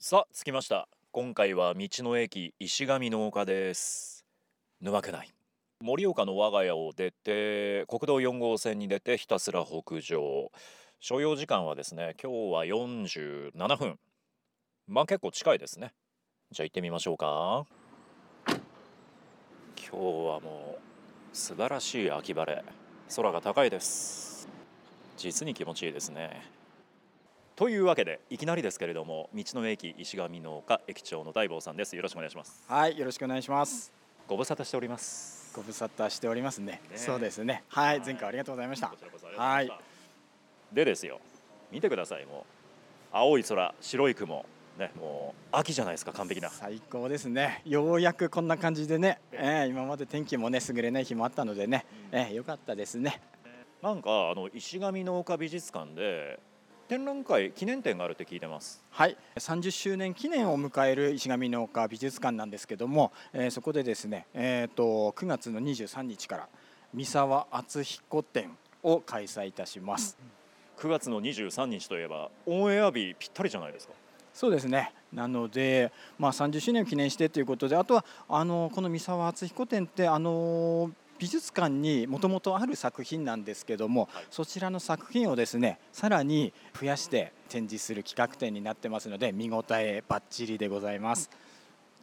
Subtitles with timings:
[0.00, 0.88] さあ着きました。
[1.10, 4.24] 今回は道の駅石上の丘です。
[4.80, 5.34] 沼区内
[5.82, 10.52] 盛岡の我が家を出て国道4号線に出てひたすら北上。
[11.00, 13.98] 所要時間はですね今日は47分。
[14.86, 15.92] まあ結構近いですね。
[16.52, 17.66] じゃあ行ってみましょうか。
[18.46, 18.56] 今
[19.84, 22.62] 日はもう素晴らしい秋晴れ。
[23.16, 24.48] 空が高いです。
[25.16, 26.57] 実に気持ちいいですね。
[27.58, 31.96] というわけでいきなりですけれども道の駅石上の丘駅長の大坊さんです。
[31.96, 32.62] よろしくお願いします。
[32.68, 33.92] はい、よろしくお願いします。
[34.28, 35.50] ご無沙汰しております。
[35.56, 36.80] ご無沙汰しておりますね。
[36.88, 36.96] ね。
[36.96, 37.64] そうですね。
[37.66, 38.86] はい、前回ありがとうございました。
[38.86, 38.96] こ。
[38.96, 39.84] ちらこそありがとうござい
[40.72, 41.20] でですよ
[41.72, 43.08] 見てくださいもう。
[43.10, 44.46] 青い空白い雲。
[44.78, 46.50] ねもう秋じゃないですか完璧な。
[46.50, 47.62] 最高ですね。
[47.64, 53.20] ようやくこんな感じでね、えー今まで天気もね優れない日もあったのでね、えー、よかったですね。
[53.82, 56.38] なんかあの石上の丘美術館で
[56.88, 66.48] 展覧会記念展があるって聞いてますはい、30周年記念を迎える石上の丘美術館なんですけども、えーそこでですね、えー、と9月の23日から
[66.94, 70.16] 三沢敦彦展を開催いたします。
[70.78, 73.92] 9月の23日といえばオンエア日ぴったりじゃないですか
[74.32, 74.92] そうですね。
[75.12, 84.24] なので、まあ30周年を記念してということで、あとはあのこの三沢敦彦展ってあの美術館にもともとある作品なんですけども、はい。
[84.30, 91.28] そちらの作品をですね、さらに増やして展示する企画展になってますので、見応えバッチリでございます。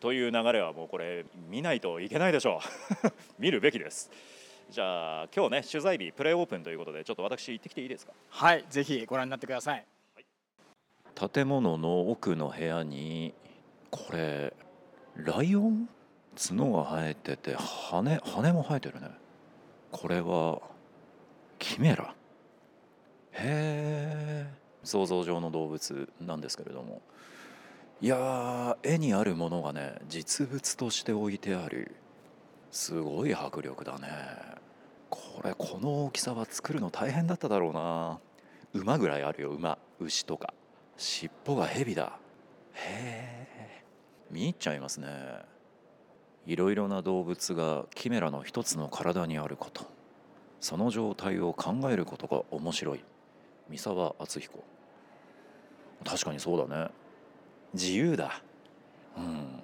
[0.02, 2.60] という流れはもうこれ見ないといけないでしょ
[3.06, 3.08] う。
[3.40, 4.12] 見るべきです。
[4.70, 8.14] じゃあ今日ね取材日プレオープンということでちょっと私行ってきていいですか？
[8.30, 9.86] はい、ぜひご覧になってください。
[11.34, 13.34] 建物の奥の部屋に
[13.90, 14.54] これ
[15.16, 15.88] ライオン？
[16.36, 19.10] 角が生えてて羽羽も生えてるね。
[19.92, 20.60] これは
[21.58, 22.14] キメラ？
[23.34, 27.02] へえ想像上の動物なんですけれども。
[28.02, 31.96] いやー絵にあるものがね実物として置いてある
[32.70, 34.10] すごい迫力だね。
[35.10, 38.20] これこの大きさは作るの大変だっただろうな。
[38.74, 40.54] 馬ぐらいあるよ馬牛とか。
[40.98, 42.20] 尻尾が蛇だ。
[42.74, 43.84] へえ
[44.30, 45.08] 見入っちゃいますね。
[46.46, 49.86] いろいろな動物がキメラの一つの体にあること。
[50.60, 53.04] その状態を考えることが面白い。
[53.70, 54.64] 三沢敦彦。
[56.04, 56.90] 確かにそうだね。
[57.74, 58.42] 自由だ。
[59.18, 59.62] うん。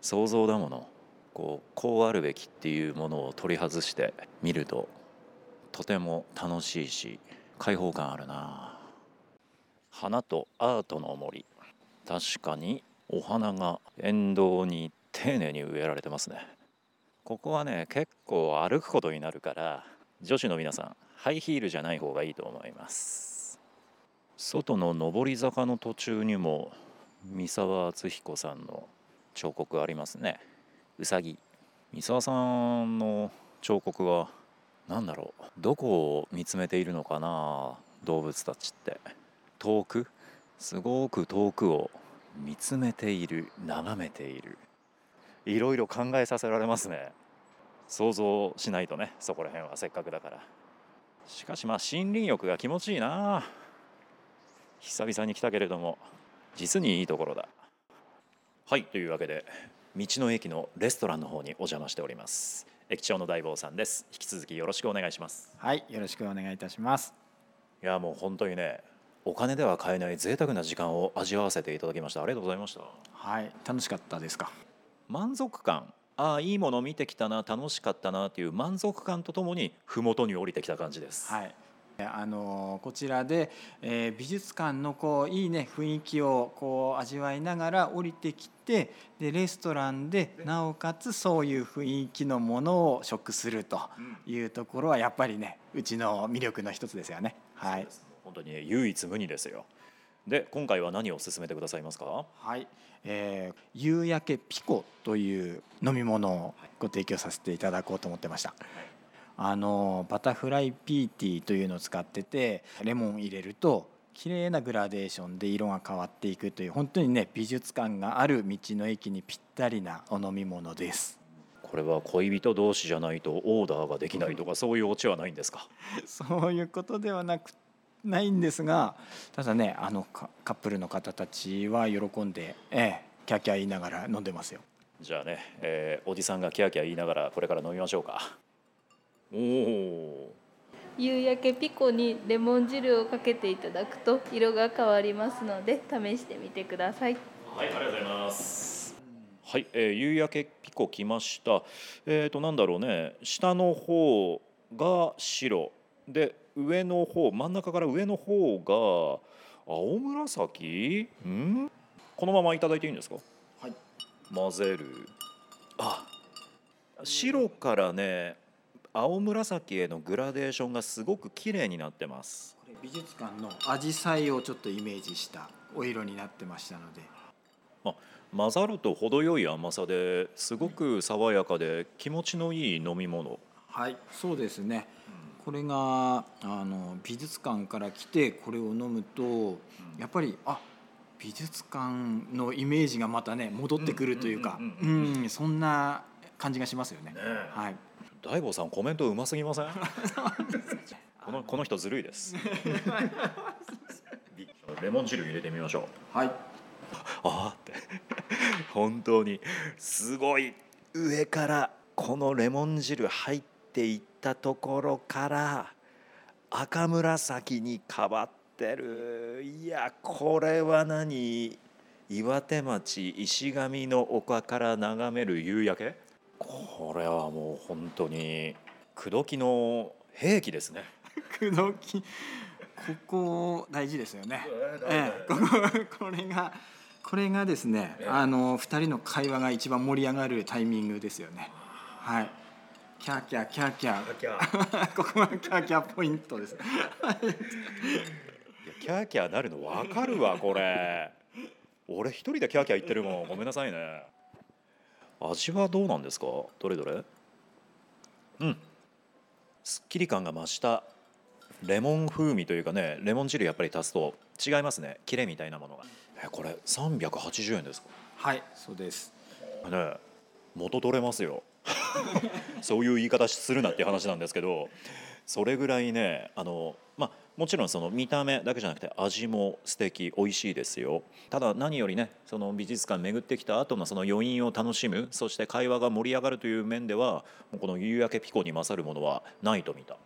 [0.00, 0.88] 想像だもの。
[1.34, 4.88] こうこうあるべきっていうものを取り外して見ると
[5.70, 7.20] とても楽しいし
[7.60, 8.78] 開放感あるな。
[9.90, 11.44] 花とアートの森。
[12.06, 14.92] 確かにお花が沿道に
[15.22, 16.46] 丁寧に植えられてますね。
[17.24, 19.84] ここはね結構歩くことになるから
[20.22, 23.58] 女子の皆さんハイヒールじゃない方がいいと思います。
[24.36, 26.70] 外の上り坂の途中にも
[27.24, 28.86] 三沢敦彦さんの
[29.34, 30.38] 彫刻ありますね。
[30.98, 31.36] うさぎ。
[31.92, 32.32] 三沢さ
[32.84, 34.30] んの彫刻は
[34.86, 35.42] 何だろう。
[35.58, 39.00] どこを見つめているのかな動物たちって。
[39.58, 40.06] 遠く
[40.60, 41.90] すごく遠くを
[42.36, 44.56] 見つめている眺めている。
[45.48, 47.10] いろいろ考えさせられますね。
[47.88, 50.42] 想像しないとねそこら辺はせっかくだから。
[51.26, 53.42] しかしまあ森林浴が気持ちいいな。
[54.80, 55.96] 久々に来たけれども
[56.54, 57.48] 実にいいところだ。
[58.66, 59.46] はいというわけで
[59.96, 62.66] 道の駅のレストランの方にお邪魔しております。
[62.90, 64.06] 駅長の大坊さんです。
[64.12, 65.50] 引き続きよろしくお願いします。
[65.56, 67.14] はい、よろしくお願いいたします。
[67.82, 68.82] いやもう本当にね
[69.24, 72.22] お金では買えない贅沢な時間を味わわせていただきました。
[72.22, 72.82] ありがとうございました。
[73.12, 74.50] はい、楽しかったですか？
[75.08, 81.54] 満足感ああいいもの見てきたな楽しかったなっていう満足感とともに麓に降りてきた感じです、はい。
[82.00, 83.50] あのこちらで、
[83.82, 93.80] えー美術館のこういいね雰囲気をこう味わいながら降りてきてでレストランでなおかつそういう雰囲気のものを食すると
[94.26, 97.34] いうところはやっぱりねうちの魅力の一つですよね。
[97.54, 97.88] はい。
[98.24, 99.64] 本当にね唯一無二ですよ
[100.28, 102.26] で今回は何を勧めてくださいますか？
[102.36, 102.66] はい、
[103.04, 108.54] えー夕焼けピコという飲み物をご提供させていただこうと思ってました。
[109.36, 121.18] あのバタフライピーティーというのを使っててレモン入れると綺麗なグラデーションで色が変わっていくという本当にね美術館がある道の駅にぴったりなお飲み物です。
[121.62, 125.68] これは恋人同士じゃないとオーダーができないとかそういうオチはないんですか？
[126.04, 127.52] そういうことではなく
[128.04, 128.94] ないんですが
[129.34, 134.60] ただねあのカカップルの方たちは喜んで、ええ、キャーキャー言いながら飲んでますよ。
[135.00, 138.36] じゃあね、えーおじさんがキャーキャー言いながらこれから飲みましょうか
[139.32, 140.34] おお
[140.96, 147.16] 夕焼けピコにレモン汁をかけていただくと色が変わりますので試してみてください
[147.58, 148.94] はい、ありがとうございます。
[149.44, 151.62] はい、えー、夕焼けピコ来ました。
[152.06, 154.40] えっ、となんだろうね、下の方
[154.76, 155.72] が白
[156.06, 161.08] で上の方真ん中から上の方が青紫？
[161.26, 161.70] ん？
[162.16, 163.16] このままいただいていいんですか？
[163.60, 163.74] はい
[164.34, 165.08] 混ぜる。
[165.78, 166.04] あ、
[167.04, 168.36] 白からね
[168.92, 172.56] 青紫へのグラデーションがすごく綺麗になってます。
[172.60, 177.02] これ美術館の紫陽花をちょっとイメージしたお色になってましたので
[178.36, 183.38] 混ざると程よい甘さですごく爽やかで気持ちのいい飲み物。
[183.68, 184.88] はいそうですね
[185.48, 189.58] これがあの美術館から来てこれを飲むと
[189.98, 190.60] やっぱりあ
[191.18, 194.58] 美術館のイメージがまたね戻ってくるというか
[195.30, 196.02] そんな
[196.36, 197.14] 感じがしますよね。
[197.14, 197.20] ね
[197.54, 197.76] はい。
[198.20, 199.68] 大坊さんコメントうますぎません？
[201.24, 202.36] このこの人ずるいです。
[204.82, 206.18] レモン汁入れてみましょう。
[206.18, 206.26] はい。
[206.26, 206.32] あ
[207.22, 207.72] あって。
[208.74, 209.40] 本当に
[209.78, 210.52] すごい。
[210.92, 215.72] 上からこのレモン汁入っていったところから
[216.50, 219.42] 赤紫に変わってる。
[219.42, 221.58] いやこれは何？
[222.10, 225.94] 岩手町石上の丘から眺める夕焼け？
[226.38, 228.56] これはもう本当に
[228.94, 230.84] 口説きの兵器ですね。
[231.38, 232.00] 口説き？
[232.00, 232.04] こ
[233.06, 234.46] こ大事ですよね。
[234.88, 236.52] ええ、こここれが
[237.02, 238.08] これがですね、ええ。
[238.08, 241.50] あの二人の会話が一番盛り上がるタイミングですよね。
[242.00, 242.30] はい。
[242.98, 244.94] キャーキャーキャーキャー。
[244.96, 246.56] ここがキャーキャーポイントです。
[248.80, 251.10] キャーキャーなるの分かるわこれ。
[251.86, 253.28] 俺一人でキャーキャー言ってるもん。
[253.28, 254.02] ごめんなさいね。
[255.20, 256.26] 味はどうなんですか？
[256.58, 257.02] どれどれ？
[258.40, 258.56] うん。
[259.64, 260.82] すっきり感が増した
[261.62, 264.14] レモン風味というかねレモン汁やっぱり足すと
[264.44, 265.00] 違いますね。
[265.06, 265.84] キレみたいなものが。
[266.22, 267.88] えこれ380円ですか？
[268.16, 269.12] はい、そうです。
[269.70, 269.94] ね
[270.54, 271.42] 元取れますよ
[272.62, 274.68] そういう言い方するなっていう話なんですけど
[275.26, 281.04] それぐらいねあのまあもちろんその見た目だけじゃなくて味も素敵美味しいですよ。
[281.30, 287.24] ただ何よりねその美術館巡ってきた後のその余韻を楽しむそして会話が盛り上がるという面では
[287.60, 289.96] この夕焼けピコに勝るものはないと見た。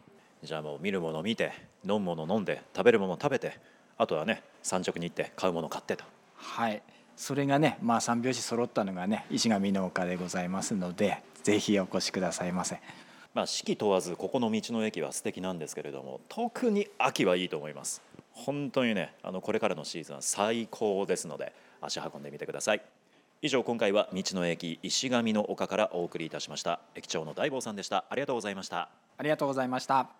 [0.42, 1.52] じゃあもう見るもの見て
[1.84, 3.58] 飲むもの飲んで食べるもの食べて
[3.96, 6.04] あとはね産直に行って買うもの買ってと。
[6.34, 6.82] はい。
[7.16, 12.80] それがね、まあ三拍子揃ったのがね、石上の丘でございますので、ぜひお越しくださいませ。
[13.34, 18.02] まあ、四季問わずここの道の駅は素敵なんですけれども特に秋はいいと思います。
[18.32, 22.82] 本当にねあのこれからのシーズンは最高ですので足運んでみてください。
[23.40, 26.80] 以上今回は道の駅石上の丘からお送りいたしました。
[26.94, 28.04] 駅長の大坊さんでした。
[28.08, 28.88] ありがとうございました。
[29.16, 30.12] ありがとうございました。